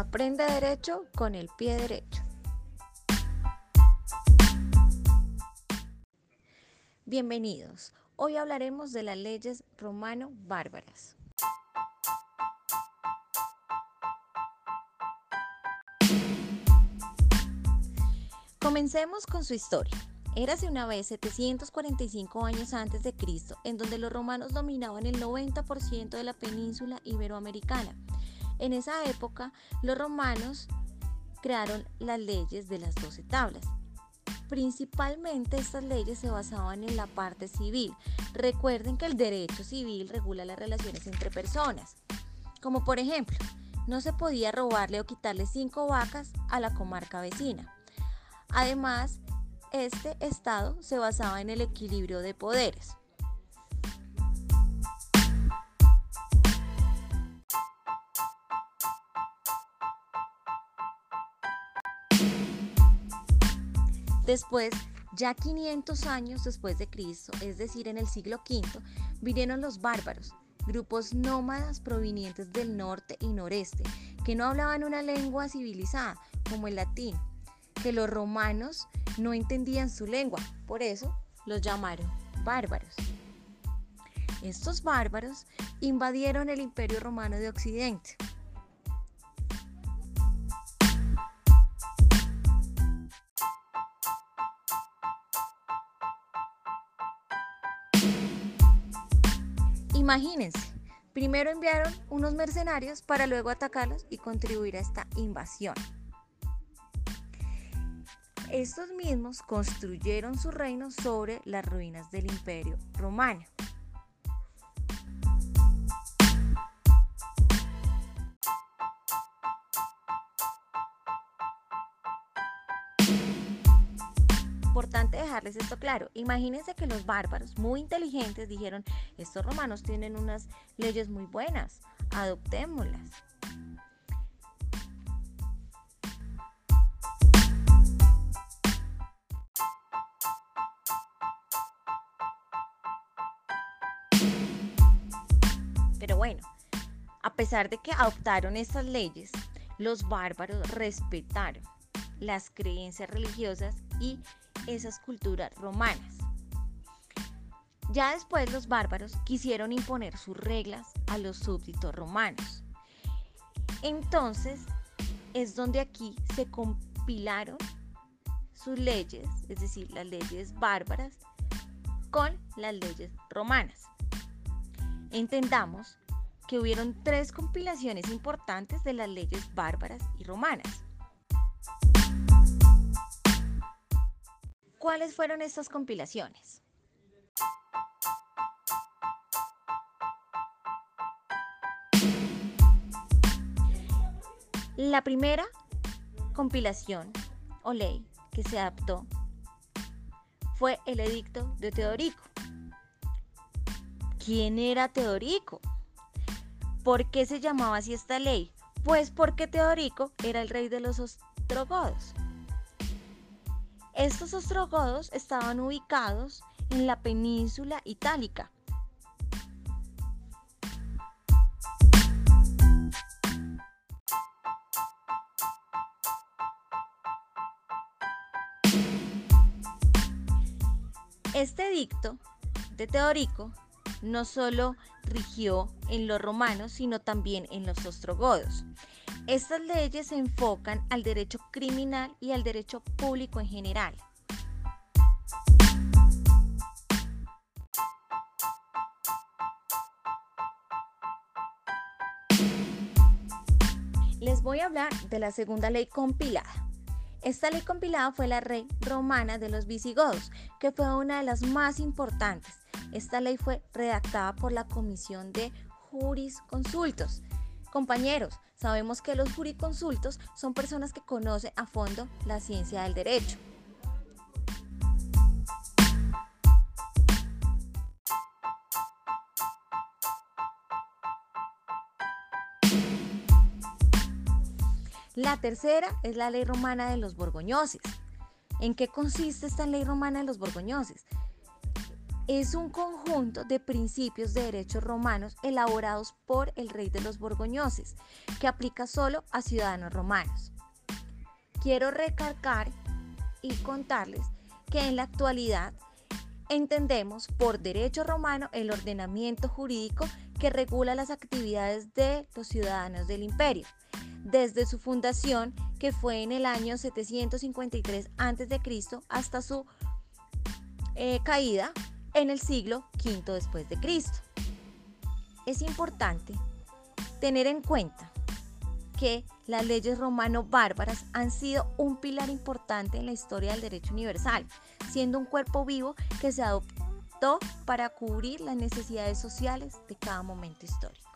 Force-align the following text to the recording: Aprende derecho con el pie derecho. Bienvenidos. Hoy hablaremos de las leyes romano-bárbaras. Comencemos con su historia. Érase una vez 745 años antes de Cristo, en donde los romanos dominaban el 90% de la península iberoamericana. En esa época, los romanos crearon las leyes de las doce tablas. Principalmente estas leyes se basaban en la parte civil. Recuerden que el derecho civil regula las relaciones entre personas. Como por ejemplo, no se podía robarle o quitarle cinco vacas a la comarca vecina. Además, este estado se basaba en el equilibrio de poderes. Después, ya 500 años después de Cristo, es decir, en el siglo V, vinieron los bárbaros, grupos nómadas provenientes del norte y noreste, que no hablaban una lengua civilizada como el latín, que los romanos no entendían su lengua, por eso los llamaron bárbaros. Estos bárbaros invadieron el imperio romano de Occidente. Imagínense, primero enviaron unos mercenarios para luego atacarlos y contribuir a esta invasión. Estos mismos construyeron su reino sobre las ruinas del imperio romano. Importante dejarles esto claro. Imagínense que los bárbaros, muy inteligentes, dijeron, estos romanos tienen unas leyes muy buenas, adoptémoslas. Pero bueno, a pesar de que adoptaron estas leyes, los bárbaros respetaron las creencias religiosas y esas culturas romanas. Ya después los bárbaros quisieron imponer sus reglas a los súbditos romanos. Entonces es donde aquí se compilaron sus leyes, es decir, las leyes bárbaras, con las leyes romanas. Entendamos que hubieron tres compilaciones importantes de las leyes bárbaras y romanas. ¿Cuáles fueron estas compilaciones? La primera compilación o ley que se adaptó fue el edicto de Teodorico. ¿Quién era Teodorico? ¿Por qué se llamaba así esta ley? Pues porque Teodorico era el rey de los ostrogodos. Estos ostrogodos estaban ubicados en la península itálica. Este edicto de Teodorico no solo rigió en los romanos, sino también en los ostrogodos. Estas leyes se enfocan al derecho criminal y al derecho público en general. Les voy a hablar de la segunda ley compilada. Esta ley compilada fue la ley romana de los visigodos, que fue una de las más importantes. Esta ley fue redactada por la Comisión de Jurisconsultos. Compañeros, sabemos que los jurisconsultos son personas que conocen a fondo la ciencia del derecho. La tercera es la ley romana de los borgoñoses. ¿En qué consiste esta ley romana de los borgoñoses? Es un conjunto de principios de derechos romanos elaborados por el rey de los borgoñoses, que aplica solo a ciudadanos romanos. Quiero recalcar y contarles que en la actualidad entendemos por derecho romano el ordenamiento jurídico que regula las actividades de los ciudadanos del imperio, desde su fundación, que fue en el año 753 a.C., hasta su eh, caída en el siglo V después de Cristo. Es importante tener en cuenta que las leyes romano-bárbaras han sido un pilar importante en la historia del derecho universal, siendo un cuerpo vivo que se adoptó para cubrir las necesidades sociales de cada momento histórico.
Aprende 0.00 0.46
derecho 0.46 1.04
con 1.14 1.34
el 1.34 1.50
pie 1.58 1.76
derecho. 1.76 2.22
Bienvenidos. 7.04 7.92
Hoy 8.16 8.36
hablaremos 8.36 8.94
de 8.94 9.02
las 9.02 9.18
leyes 9.18 9.62
romano-bárbaras. 9.76 11.18
Comencemos 18.58 19.26
con 19.26 19.44
su 19.44 19.52
historia. 19.52 19.98
Érase 20.34 20.66
una 20.66 20.86
vez 20.86 21.08
745 21.08 22.46
años 22.46 22.72
antes 22.72 23.02
de 23.02 23.12
Cristo, 23.12 23.58
en 23.64 23.76
donde 23.76 23.98
los 23.98 24.10
romanos 24.10 24.54
dominaban 24.54 25.04
el 25.04 25.22
90% 25.22 26.08
de 26.08 26.24
la 26.24 26.32
península 26.32 27.02
iberoamericana. 27.04 27.94
En 28.60 28.74
esa 28.74 29.04
época, 29.06 29.52
los 29.82 29.96
romanos 29.96 30.68
crearon 31.42 31.88
las 31.98 32.20
leyes 32.20 32.68
de 32.68 32.78
las 32.78 32.94
doce 32.94 33.22
tablas. 33.22 33.64
Principalmente 34.50 35.56
estas 35.56 35.82
leyes 35.82 36.18
se 36.18 36.30
basaban 36.30 36.84
en 36.84 36.94
la 36.94 37.06
parte 37.06 37.48
civil. 37.48 37.94
Recuerden 38.34 38.98
que 38.98 39.06
el 39.06 39.16
derecho 39.16 39.64
civil 39.64 40.10
regula 40.10 40.44
las 40.44 40.58
relaciones 40.58 41.06
entre 41.06 41.30
personas. 41.30 41.96
Como 42.60 42.84
por 42.84 42.98
ejemplo, 42.98 43.38
no 43.86 44.02
se 44.02 44.12
podía 44.12 44.52
robarle 44.52 45.00
o 45.00 45.06
quitarle 45.06 45.46
cinco 45.46 45.86
vacas 45.86 46.30
a 46.50 46.60
la 46.60 46.74
comarca 46.74 47.22
vecina. 47.22 47.74
Además, 48.50 49.20
este 49.72 50.16
estado 50.20 50.82
se 50.82 50.98
basaba 50.98 51.40
en 51.40 51.48
el 51.48 51.62
equilibrio 51.62 52.20
de 52.20 52.34
poderes. 52.34 52.96
Después, 64.30 64.70
ya 65.16 65.34
500 65.34 66.06
años 66.06 66.44
después 66.44 66.78
de 66.78 66.86
Cristo, 66.86 67.32
es 67.42 67.58
decir, 67.58 67.88
en 67.88 67.98
el 67.98 68.06
siglo 68.06 68.40
V, 68.48 68.62
vinieron 69.20 69.60
los 69.60 69.80
bárbaros, 69.80 70.32
grupos 70.68 71.12
nómadas 71.12 71.80
provenientes 71.80 72.52
del 72.52 72.76
norte 72.76 73.16
y 73.18 73.32
noreste, 73.32 73.82
que 74.24 74.36
no 74.36 74.44
hablaban 74.44 74.84
una 74.84 75.02
lengua 75.02 75.48
civilizada 75.48 76.16
como 76.48 76.68
el 76.68 76.76
latín, 76.76 77.16
que 77.82 77.92
los 77.92 78.08
romanos 78.08 78.86
no 79.18 79.34
entendían 79.34 79.90
su 79.90 80.06
lengua, 80.06 80.38
por 80.68 80.84
eso 80.84 81.12
los 81.44 81.60
llamaron 81.60 82.08
bárbaros. 82.44 82.94
Estos 84.42 84.84
bárbaros 84.84 85.44
invadieron 85.80 86.50
el 86.50 86.60
imperio 86.60 87.00
romano 87.00 87.34
de 87.34 87.48
Occidente. 87.48 88.16
Imagínense, 100.00 100.58
primero 101.12 101.50
enviaron 101.50 101.92
unos 102.08 102.32
mercenarios 102.32 103.02
para 103.02 103.26
luego 103.26 103.50
atacarlos 103.50 104.06
y 104.08 104.16
contribuir 104.16 104.78
a 104.78 104.80
esta 104.80 105.06
invasión. 105.16 105.74
Estos 108.50 108.90
mismos 108.92 109.42
construyeron 109.42 110.38
su 110.38 110.52
reino 110.52 110.90
sobre 110.90 111.42
las 111.44 111.66
ruinas 111.66 112.10
del 112.10 112.32
imperio 112.32 112.78
romano. 112.94 113.44
Importante 124.90 125.18
dejarles 125.18 125.54
esto 125.54 125.76
claro. 125.78 126.10
Imagínense 126.14 126.74
que 126.74 126.84
los 126.84 127.06
bárbaros, 127.06 127.56
muy 127.56 127.78
inteligentes, 127.78 128.48
dijeron, 128.48 128.84
estos 129.18 129.46
romanos 129.46 129.84
tienen 129.84 130.16
unas 130.16 130.48
leyes 130.78 131.08
muy 131.08 131.26
buenas, 131.26 131.80
adoptémoslas. 132.10 133.08
Pero 146.00 146.16
bueno, 146.16 146.42
a 147.22 147.32
pesar 147.34 147.70
de 147.70 147.78
que 147.78 147.92
adoptaron 147.92 148.56
estas 148.56 148.84
leyes, 148.86 149.30
los 149.78 150.02
bárbaros 150.08 150.68
respetaron 150.72 151.62
las 152.18 152.50
creencias 152.50 153.08
religiosas 153.08 153.76
y 154.00 154.18
esas 154.66 154.98
culturas 155.00 155.54
romanas. 155.56 156.18
Ya 157.92 158.12
después 158.12 158.52
los 158.52 158.68
bárbaros 158.68 159.16
quisieron 159.24 159.72
imponer 159.72 160.16
sus 160.16 160.36
reglas 160.36 160.86
a 161.08 161.18
los 161.18 161.38
súbditos 161.38 161.94
romanos. 161.94 162.62
Entonces 163.82 164.60
es 165.34 165.56
donde 165.56 165.80
aquí 165.80 166.14
se 166.34 166.46
compilaron 166.46 167.58
sus 168.52 168.78
leyes, 168.78 169.28
es 169.48 169.60
decir, 169.60 169.90
las 169.92 170.06
leyes 170.06 170.54
bárbaras, 170.54 171.18
con 172.10 172.38
las 172.56 172.74
leyes 172.74 173.10
romanas. 173.30 173.84
Entendamos 175.10 175.98
que 176.46 176.58
hubieron 176.58 177.00
tres 177.02 177.32
compilaciones 177.32 178.08
importantes 178.10 178.84
de 178.84 178.92
las 178.92 179.08
leyes 179.08 179.54
bárbaras 179.54 180.02
y 180.18 180.24
romanas. 180.24 180.84
¿Cuáles 184.80 185.14
fueron 185.14 185.42
estas 185.42 185.68
compilaciones? 185.68 186.62
La 194.78 195.04
primera 195.04 195.44
compilación 196.32 197.12
o 197.62 197.74
ley 197.74 198.06
que 198.32 198.42
se 198.42 198.58
adaptó 198.58 199.06
fue 200.56 200.78
el 200.86 201.00
edicto 201.00 201.54
de 201.58 201.72
Teodorico. 201.72 202.22
¿Quién 204.24 204.58
era 204.58 204.88
Teodorico? 204.88 205.60
¿Por 206.82 207.10
qué 207.10 207.26
se 207.26 207.38
llamaba 207.38 207.76
así 207.76 207.92
esta 207.92 208.18
ley? 208.18 208.50
Pues 208.82 209.10
porque 209.10 209.46
Teodorico 209.46 210.10
era 210.24 210.40
el 210.40 210.48
rey 210.48 210.70
de 210.70 210.80
los 210.80 210.98
ostrogodos. 211.00 212.14
Estos 214.00 214.32
ostrogodos 214.32 215.10
estaban 215.12 215.60
ubicados 215.60 216.42
en 216.70 216.86
la 216.86 217.02
península 217.02 217.82
itálica. 217.84 218.50
Este 231.34 231.68
edicto 231.68 232.16
de 232.78 232.86
Teodorico 232.86 233.52
no 234.00 234.24
solo 234.24 234.76
rigió 235.02 235.68
en 235.90 236.06
los 236.06 236.22
romanos, 236.22 236.72
sino 236.72 237.00
también 237.02 237.46
en 237.50 237.66
los 237.66 237.84
ostrogodos. 237.84 238.64
Estas 239.30 239.60
leyes 239.60 240.08
se 240.08 240.16
enfocan 240.16 240.84
al 240.90 241.04
derecho 241.04 241.38
criminal 241.52 242.16
y 242.18 242.32
al 242.32 242.42
derecho 242.42 242.80
público 242.80 243.38
en 243.38 243.46
general. 243.46 243.94
Les 254.18 254.42
voy 254.42 254.58
a 254.58 254.66
hablar 254.66 254.92
de 255.10 255.20
la 255.20 255.30
segunda 255.30 255.70
ley 255.70 255.86
compilada. 255.86 256.50
Esta 257.22 257.52
ley 257.52 257.60
compilada 257.60 258.10
fue 258.10 258.26
la 258.26 258.40
ley 258.40 258.66
romana 258.80 259.38
de 259.38 259.48
los 259.48 259.66
visigodos, 259.66 260.32
que 260.58 260.72
fue 260.72 260.92
una 260.92 261.18
de 261.18 261.24
las 261.24 261.42
más 261.42 261.78
importantes. 261.78 262.52
Esta 262.92 263.20
ley 263.20 263.36
fue 263.36 263.62
redactada 263.72 264.34
por 264.34 264.50
la 264.50 264.66
Comisión 264.66 265.32
de 265.32 265.52
Jurisconsultos. 265.92 267.22
Compañeros, 267.70 268.40
sabemos 268.60 269.00
que 269.00 269.14
los 269.14 269.32
jurisconsultos 269.32 270.20
son 270.34 270.52
personas 270.52 270.92
que 270.92 271.00
conocen 271.00 271.52
a 271.56 271.66
fondo 271.66 272.08
la 272.26 272.40
ciencia 272.40 272.82
del 272.82 272.94
derecho. 272.94 273.38
La 285.14 285.36
tercera 285.38 285.88
es 286.02 286.16
la 286.16 286.30
ley 286.30 286.44
romana 286.44 286.90
de 286.90 286.96
los 286.96 287.14
borgoñoses. 287.16 287.80
¿En 288.60 288.74
qué 288.74 288.88
consiste 288.88 289.46
esta 289.46 289.66
ley 289.66 289.84
romana 289.84 290.20
de 290.20 290.26
los 290.26 290.38
borgoñoses? 290.38 291.06
Es 292.38 292.54
un 292.54 292.70
conjunto 292.70 293.42
de 293.42 293.58
principios 293.58 294.34
de 294.34 294.44
derechos 294.44 294.84
romanos 294.84 295.36
elaborados 295.42 296.14
por 296.26 296.52
el 296.54 296.68
rey 296.68 296.88
de 296.88 297.00
los 297.00 297.18
borgoñoses, 297.18 297.96
que 298.38 298.46
aplica 298.46 298.86
solo 298.86 299.24
a 299.32 299.42
ciudadanos 299.42 299.92
romanos. 299.92 300.52
Quiero 301.60 301.90
recalcar 301.90 302.70
y 303.42 303.52
contarles 303.56 304.24
que 304.70 304.86
en 304.86 304.94
la 304.94 305.02
actualidad 305.02 305.74
entendemos 306.48 307.26
por 307.26 307.58
derecho 307.58 308.04
romano 308.04 308.48
el 308.52 308.70
ordenamiento 308.70 309.48
jurídico 309.48 310.06
que 310.38 310.50
regula 310.50 310.94
las 310.94 311.10
actividades 311.10 311.92
de 311.94 312.28
los 312.36 312.46
ciudadanos 312.46 313.08
del 313.08 313.24
imperio, 313.24 313.66
desde 314.22 314.66
su 314.66 314.78
fundación, 314.78 315.52
que 315.80 315.90
fue 315.90 316.22
en 316.22 316.30
el 316.30 316.46
año 316.46 316.78
753 316.78 318.08
a.C., 318.18 318.60
hasta 319.08 319.42
su 319.42 319.66
eh, 320.94 321.18
caída 321.24 321.72
en 322.14 322.30
el 322.30 322.40
siglo 322.40 322.84
V 323.04 323.32
después 323.32 323.68
de 323.68 323.78
Cristo. 323.78 324.18
Es 325.46 325.62
importante 325.62 326.34
tener 327.20 327.46
en 327.46 327.62
cuenta 327.62 328.10
que 328.98 329.24
las 329.46 329.64
leyes 329.64 329.98
romano-bárbaras 329.98 331.06
han 331.12 331.30
sido 331.30 331.72
un 331.78 331.96
pilar 331.96 332.28
importante 332.28 332.98
en 332.98 333.06
la 333.06 333.12
historia 333.12 333.52
del 333.52 333.62
derecho 333.62 333.94
universal, 333.94 334.46
siendo 334.90 335.18
un 335.18 335.24
cuerpo 335.24 335.64
vivo 335.64 335.94
que 336.20 336.32
se 336.32 336.42
adoptó 336.42 337.38
para 337.64 337.88
cubrir 337.88 338.40
las 338.40 338.56
necesidades 338.56 339.18
sociales 339.18 339.78
de 339.88 339.96
cada 339.96 340.22
momento 340.22 340.66
histórico. 340.66 341.09